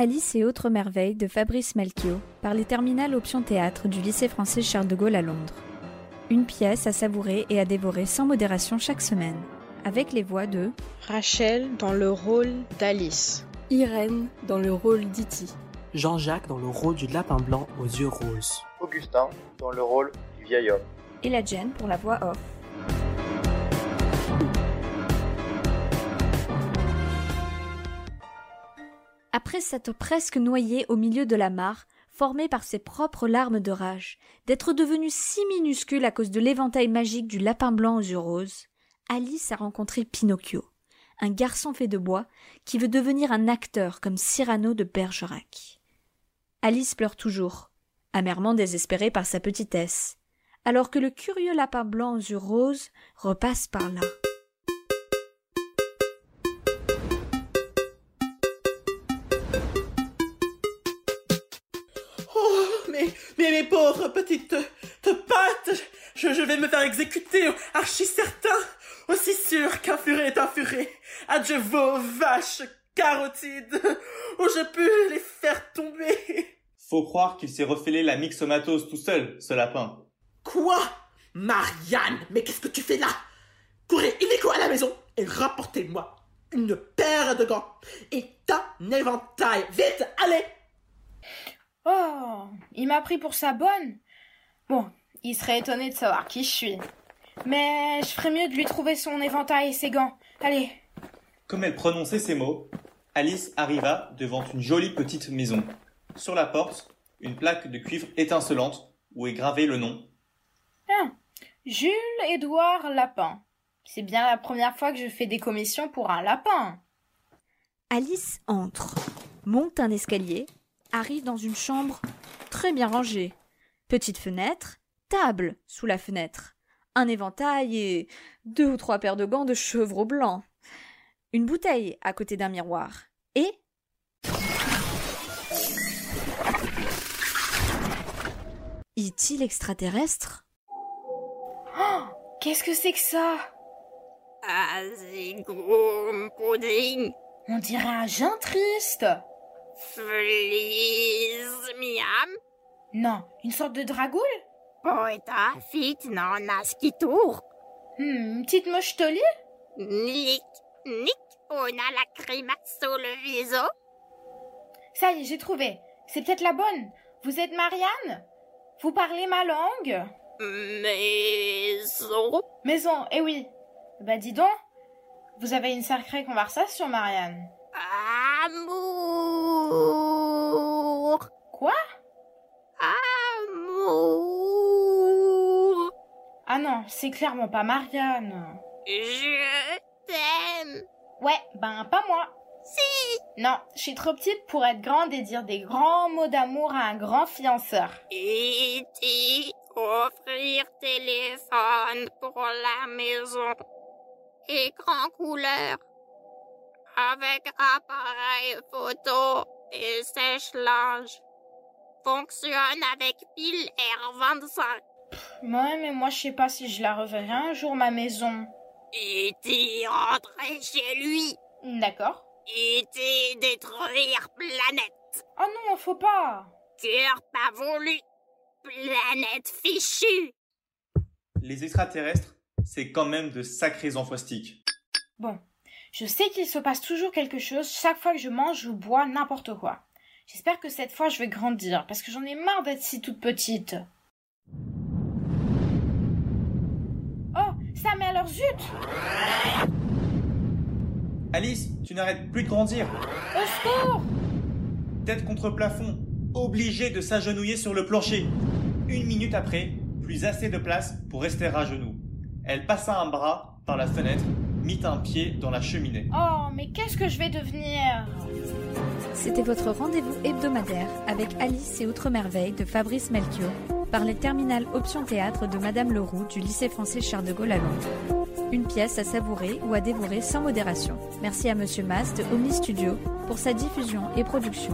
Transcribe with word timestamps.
Alice 0.00 0.36
et 0.36 0.44
autres 0.44 0.68
merveilles 0.68 1.16
de 1.16 1.26
Fabrice 1.26 1.74
Melchior 1.74 2.20
par 2.40 2.54
les 2.54 2.64
terminales 2.64 3.16
option 3.16 3.42
théâtre 3.42 3.88
du 3.88 4.00
lycée 4.00 4.28
français 4.28 4.62
Charles 4.62 4.86
de 4.86 4.94
Gaulle 4.94 5.16
à 5.16 5.22
Londres. 5.22 5.54
Une 6.30 6.46
pièce 6.46 6.86
à 6.86 6.92
savourer 6.92 7.46
et 7.50 7.58
à 7.58 7.64
dévorer 7.64 8.06
sans 8.06 8.24
modération 8.24 8.78
chaque 8.78 9.00
semaine, 9.00 9.34
avec 9.84 10.12
les 10.12 10.22
voix 10.22 10.46
de 10.46 10.70
Rachel 11.08 11.66
dans 11.80 11.92
le 11.92 12.12
rôle 12.12 12.52
d'Alice, 12.78 13.44
Irène 13.70 14.28
dans 14.46 14.58
le 14.58 14.72
rôle 14.72 15.04
d'Iti, 15.06 15.52
Jean-Jacques 15.94 16.46
dans 16.46 16.58
le 16.58 16.68
rôle 16.68 16.94
du 16.94 17.08
lapin 17.08 17.38
blanc 17.38 17.66
aux 17.80 17.86
yeux 17.86 18.06
roses, 18.06 18.62
Augustin 18.80 19.26
dans 19.58 19.72
le 19.72 19.82
rôle 19.82 20.12
du 20.38 20.44
vieil 20.44 20.70
homme, 20.70 20.78
et 21.24 21.28
la 21.28 21.44
Jen 21.44 21.70
pour 21.70 21.88
la 21.88 21.96
voix 21.96 22.20
off. 22.22 22.38
Après 29.48 29.62
s'être 29.62 29.94
presque 29.94 30.36
noyé 30.36 30.84
au 30.90 30.96
milieu 30.96 31.24
de 31.24 31.34
la 31.34 31.48
mare, 31.48 31.86
formée 32.10 32.48
par 32.48 32.64
ses 32.64 32.78
propres 32.78 33.26
larmes 33.26 33.60
de 33.60 33.70
rage, 33.70 34.18
d'être 34.44 34.74
devenue 34.74 35.08
si 35.08 35.40
minuscule 35.46 36.04
à 36.04 36.10
cause 36.10 36.30
de 36.30 36.38
l'éventail 36.38 36.86
magique 36.86 37.26
du 37.26 37.38
lapin 37.38 37.72
blanc 37.72 37.96
aux 37.96 38.02
yeux 38.02 38.18
roses, 38.18 38.66
Alice 39.08 39.50
a 39.50 39.56
rencontré 39.56 40.04
Pinocchio, 40.04 40.66
un 41.22 41.30
garçon 41.30 41.72
fait 41.72 41.88
de 41.88 41.96
bois 41.96 42.26
qui 42.66 42.76
veut 42.76 42.88
devenir 42.88 43.32
un 43.32 43.48
acteur 43.48 44.02
comme 44.02 44.18
Cyrano 44.18 44.74
de 44.74 44.84
Bergerac. 44.84 45.80
Alice 46.60 46.94
pleure 46.94 47.16
toujours, 47.16 47.70
amèrement 48.12 48.52
désespérée 48.52 49.10
par 49.10 49.24
sa 49.24 49.40
petitesse, 49.40 50.18
alors 50.66 50.90
que 50.90 50.98
le 50.98 51.08
curieux 51.08 51.54
lapin 51.54 51.86
blanc 51.86 52.12
aux 52.12 52.18
yeux 52.18 52.36
roses 52.36 52.90
repasse 53.16 53.66
par 53.66 53.88
là. 53.88 54.02
Mais, 63.36 63.44
mais 63.50 63.50
mes 63.50 63.68
pauvres 63.68 64.08
petites 64.08 64.54
te, 65.02 65.10
pattes, 65.10 65.82
je, 66.14 66.32
je 66.32 66.42
vais 66.42 66.56
me 66.56 66.68
faire 66.68 66.82
exécuter, 66.82 67.48
archi 67.74 68.04
certain, 68.04 68.56
aussi 69.08 69.34
sûr 69.34 69.80
qu'un 69.80 69.96
furet 69.96 70.28
est 70.28 70.38
un 70.38 70.46
furet. 70.46 70.90
Adieu 71.28 71.58
vos 71.58 71.98
vaches 72.18 72.62
carotides, 72.94 73.80
où 74.38 74.44
je 74.44 74.64
peux 74.72 75.10
les 75.10 75.20
faire 75.20 75.72
tomber. 75.72 76.58
Faut 76.88 77.04
croire 77.04 77.36
qu'il 77.36 77.48
s'est 77.48 77.64
refilé 77.64 78.02
la 78.02 78.16
myxomatose 78.16 78.88
tout 78.88 78.96
seul, 78.96 79.36
ce 79.40 79.54
lapin. 79.54 80.04
Quoi? 80.42 80.80
Marianne, 81.34 82.18
mais 82.30 82.42
qu'est-ce 82.42 82.60
que 82.60 82.68
tu 82.68 82.80
fais 82.80 82.96
là? 82.96 83.08
Courez 83.86 84.16
illico 84.20 84.50
à 84.50 84.58
la 84.58 84.68
maison 84.68 84.94
et 85.16 85.24
rapportez-moi 85.24 86.16
une 86.52 86.76
paire 86.76 87.36
de 87.36 87.44
gants 87.44 87.74
et 88.10 88.24
un 88.50 88.90
éventail. 88.90 89.64
Vite, 89.70 90.08
allez 90.22 90.44
Oh, 91.84 92.47
il 92.78 92.86
m'a 92.86 93.00
pris 93.00 93.18
pour 93.18 93.34
sa 93.34 93.52
bonne. 93.52 93.98
Bon, 94.68 94.88
il 95.24 95.34
serait 95.34 95.58
étonné 95.58 95.90
de 95.90 95.94
savoir 95.94 96.26
qui 96.28 96.44
je 96.44 96.50
suis. 96.50 96.78
Mais 97.44 98.00
je 98.02 98.08
ferais 98.08 98.30
mieux 98.30 98.48
de 98.48 98.54
lui 98.54 98.64
trouver 98.64 98.94
son 98.94 99.20
éventail 99.20 99.70
et 99.70 99.72
ses 99.72 99.90
gants. 99.90 100.16
Allez. 100.40 100.70
Comme 101.48 101.64
elle 101.64 101.74
prononçait 101.74 102.20
ces 102.20 102.36
mots, 102.36 102.70
Alice 103.14 103.52
arriva 103.56 104.12
devant 104.16 104.44
une 104.54 104.60
jolie 104.60 104.94
petite 104.94 105.28
maison. 105.28 105.64
Sur 106.14 106.36
la 106.36 106.46
porte, 106.46 106.88
une 107.20 107.34
plaque 107.34 107.68
de 107.68 107.78
cuivre 107.78 108.06
étincelante 108.16 108.92
où 109.14 109.26
est 109.26 109.32
gravé 109.32 109.66
le 109.66 109.76
nom. 109.76 110.06
Ah, 110.88 111.10
Jules 111.66 111.90
Édouard 112.28 112.90
Lapin. 112.90 113.42
C'est 113.84 114.02
bien 114.02 114.24
la 114.24 114.38
première 114.38 114.76
fois 114.76 114.92
que 114.92 114.98
je 114.98 115.08
fais 115.08 115.26
des 115.26 115.40
commissions 115.40 115.88
pour 115.88 116.10
un 116.10 116.22
lapin. 116.22 116.78
Alice 117.90 118.40
entre, 118.46 118.94
monte 119.46 119.80
un 119.80 119.90
escalier, 119.90 120.46
arrive 120.92 121.24
dans 121.24 121.38
une 121.38 121.56
chambre 121.56 122.00
très 122.58 122.72
bien 122.72 122.88
rangée. 122.88 123.32
Petite 123.86 124.18
fenêtre, 124.18 124.80
table 125.08 125.54
sous 125.68 125.86
la 125.86 125.96
fenêtre, 125.96 126.56
un 126.96 127.06
éventail 127.06 127.78
et 127.78 128.08
deux 128.44 128.66
ou 128.66 128.76
trois 128.76 128.98
paires 128.98 129.14
de 129.14 129.24
gants 129.24 129.44
de 129.44 129.54
chevreau 129.54 130.04
blanc, 130.04 130.42
une 131.32 131.46
bouteille 131.46 131.96
à 132.00 132.12
côté 132.12 132.36
d'un 132.36 132.48
miroir 132.48 133.04
et 133.36 133.48
Est-il 138.96 139.42
extraterrestre? 139.44 140.44
Oh, 141.78 142.00
qu'est-ce 142.40 142.64
que 142.64 142.74
c'est 142.74 142.92
que 142.92 142.98
ça? 142.98 143.36
Azigum 144.74 146.28
pudding. 146.36 147.12
On 147.46 147.58
dirait 147.60 147.84
un 147.84 148.08
jeun 148.08 148.36
triste. 148.40 149.06
Non, 152.94 153.22
une 153.44 153.50
sorte 153.50 153.74
de 153.74 153.82
dragoule? 153.82 154.22
Poeta 154.82 155.52
fit 155.70 155.98
non 156.10 156.48
askitur. 156.60 157.42
Hmm, 157.98 158.38
une 158.38 158.44
petite 158.44 158.66
mochetolie 158.66 159.20
Nick, 159.76 160.42
nick, 160.86 161.18
on 161.50 161.64
a 161.64 161.66
la 161.68 162.04
grimace 162.24 162.78
sur 162.80 162.96
le 162.96 163.22
viso. 163.22 163.56
Ça 164.94 165.12
y 165.12 165.20
est, 165.20 165.24
j'ai 165.24 165.38
trouvé. 165.38 165.78
C'est 166.06 166.22
peut-être 166.22 166.40
la 166.40 166.52
bonne. 166.52 166.90
Vous 167.24 167.38
êtes 167.38 167.52
Marianne? 167.52 168.24
Vous 168.82 168.92
parlez 168.92 169.26
ma 169.26 169.44
langue? 169.44 170.04
Maison. 170.82 172.40
Maison, 172.64 173.06
eh 173.10 173.20
oui. 173.20 173.46
Bah 174.00 174.16
dis 174.16 174.32
donc, 174.32 174.48
vous 175.40 175.52
avez 175.52 175.72
une 175.72 175.82
sacrée 175.82 176.24
conversation, 176.24 176.88
Marianne. 176.88 177.48
Amour. 178.46 180.17
Ah 186.58 186.60
non, 186.60 186.82
c'est 186.88 187.10
clairement 187.10 187.46
pas 187.46 187.62
Marianne. 187.62 188.58
Je 188.84 189.78
t'aime. 190.08 190.82
Ouais, 191.20 191.40
ben 191.54 191.84
pas 191.84 192.02
moi. 192.08 192.26
Si. 192.64 193.20
Non, 193.36 193.58
je 193.76 193.82
suis 193.82 193.94
trop 193.94 194.12
petite 194.12 194.44
pour 194.48 194.66
être 194.66 194.80
grande 194.80 195.14
et 195.14 195.22
dire 195.22 195.44
des 195.44 195.60
grands 195.60 196.08
mots 196.10 196.26
d'amour 196.26 196.72
à 196.74 196.86
un 196.86 196.96
grand 196.96 197.26
fianceur. 197.26 197.90
Et 198.10 198.84
offrir 199.76 200.64
téléphone 200.80 202.10
pour 202.20 202.40
la 202.40 202.88
maison. 202.88 203.54
Écran 204.48 205.10
couleur. 205.16 205.76
Avec 207.12 207.52
appareil 207.56 208.56
photo 208.72 209.48
et 209.70 210.02
sèche-linge. 210.02 211.20
Fonctionne 212.02 212.82
avec 212.92 213.14
pile 213.36 213.70
R25. 214.02 214.87
Ouais, 215.42 215.78
mais 215.80 215.92
moi 215.92 216.10
je 216.10 216.18
sais 216.18 216.32
pas 216.32 216.48
si 216.48 216.68
je 216.68 216.82
la 216.82 216.94
reverrai 216.94 217.30
un 217.30 217.52
jour, 217.52 217.76
ma 217.76 217.90
maison. 217.90 218.46
E.T. 218.94 219.86
rentrer 219.86 220.60
chez 220.60 220.94
lui. 220.96 221.36
D'accord. 221.62 222.24
E.T. 222.48 223.38
détruire 223.40 224.28
planète. 224.36 225.24
Oh 225.38 225.44
non, 225.68 225.76
faut 225.76 225.94
pas. 225.94 226.46
Cœur 226.80 227.22
pas 227.32 227.54
voulu. 227.54 228.00
Planète 228.62 229.52
fichue. 229.62 230.32
Les 231.42 231.64
extraterrestres, 231.64 232.36
c'est 232.64 232.90
quand 232.90 233.04
même 233.04 233.30
de 233.30 233.42
sacrés 233.42 233.96
enfoistiques. 233.96 234.64
Bon, 235.18 235.38
je 235.92 236.06
sais 236.06 236.28
qu'il 236.30 236.46
se 236.46 236.58
passe 236.58 236.80
toujours 236.80 237.12
quelque 237.12 237.38
chose 237.38 237.70
chaque 237.70 237.98
fois 237.98 238.12
que 238.12 238.18
je 238.18 238.28
mange 238.28 238.66
ou 238.66 238.74
bois 238.74 239.06
n'importe 239.06 239.54
quoi. 239.54 239.80
J'espère 240.26 240.60
que 240.60 240.68
cette 240.68 240.92
fois 240.92 241.08
je 241.08 241.18
vais 241.18 241.28
grandir 241.28 241.86
parce 241.86 242.02
que 242.02 242.10
j'en 242.10 242.24
ai 242.24 242.34
marre 242.34 242.62
d'être 242.62 242.82
si 242.82 243.00
toute 243.00 243.20
petite. 243.20 243.76
Ça 247.82 247.90
mais 247.98 248.06
alors 248.06 248.26
zut 248.26 248.42
Alice, 251.32 251.70
tu 251.84 251.94
n'arrêtes 251.94 252.32
plus 252.32 252.42
de 252.42 252.48
grandir. 252.48 252.86
Au 253.36 253.46
secours 253.46 254.02
Tête 255.04 255.24
contre 255.24 255.50
plafond, 255.50 255.98
obligée 256.34 256.90
de 256.90 257.00
s'agenouiller 257.00 257.56
sur 257.56 257.74
le 257.74 257.86
plancher. 257.86 258.26
Une 258.88 259.06
minute 259.06 259.34
après, 259.34 259.74
plus 260.02 260.24
assez 260.24 260.48
de 260.48 260.58
place 260.58 260.94
pour 261.08 261.22
rester 261.22 261.46
à 261.46 261.64
genoux. 261.64 261.94
Elle 262.44 262.66
passa 262.66 262.98
un 263.00 263.10
bras 263.10 263.60
par 263.64 263.76
la 263.76 263.86
fenêtre, 263.86 264.24
mit 264.64 264.80
un 264.84 264.96
pied 264.96 265.36
dans 265.40 265.50
la 265.50 265.60
cheminée. 265.60 266.08
Oh, 266.12 266.48
mais 266.54 266.70
qu'est-ce 266.70 266.96
que 266.96 267.08
je 267.08 267.18
vais 267.18 267.30
devenir? 267.30 268.06
C'était 269.14 269.42
votre 269.42 269.70
rendez-vous 269.70 270.14
hebdomadaire 270.24 270.88
avec 271.06 271.28
Alice 271.38 271.80
et 271.80 271.86
Outre 271.86 272.10
Merveilles 272.10 272.52
de 272.52 272.64
Fabrice 272.64 273.10
Melchior 273.10 273.52
par 273.90 274.04
les 274.04 274.14
terminales 274.14 274.66
Option 274.74 275.04
Théâtre 275.04 275.48
de 275.48 275.58
Madame 275.58 275.92
Leroux 275.92 276.24
du 276.28 276.40
lycée 276.40 276.68
français 276.68 277.00
Charles 277.00 277.24
de 277.24 277.32
Gaulle 277.32 277.52
à 277.52 277.56
Londres. 277.56 278.26
Une 278.52 278.64
pièce 278.64 278.98
à 278.98 279.04
savourer 279.04 279.60
ou 279.66 279.74
à 279.74 279.80
dévorer 279.80 280.20
sans 280.20 280.40
modération. 280.40 280.98
Merci 281.22 281.48
à 281.48 281.54
Monsieur 281.54 281.84
Mas 281.84 282.14
de 282.14 282.22
Omni 282.32 282.52
Studio 282.52 282.96
pour 283.26 283.38
sa 283.38 283.52
diffusion 283.52 284.02
et 284.16 284.24
production. 284.24 284.72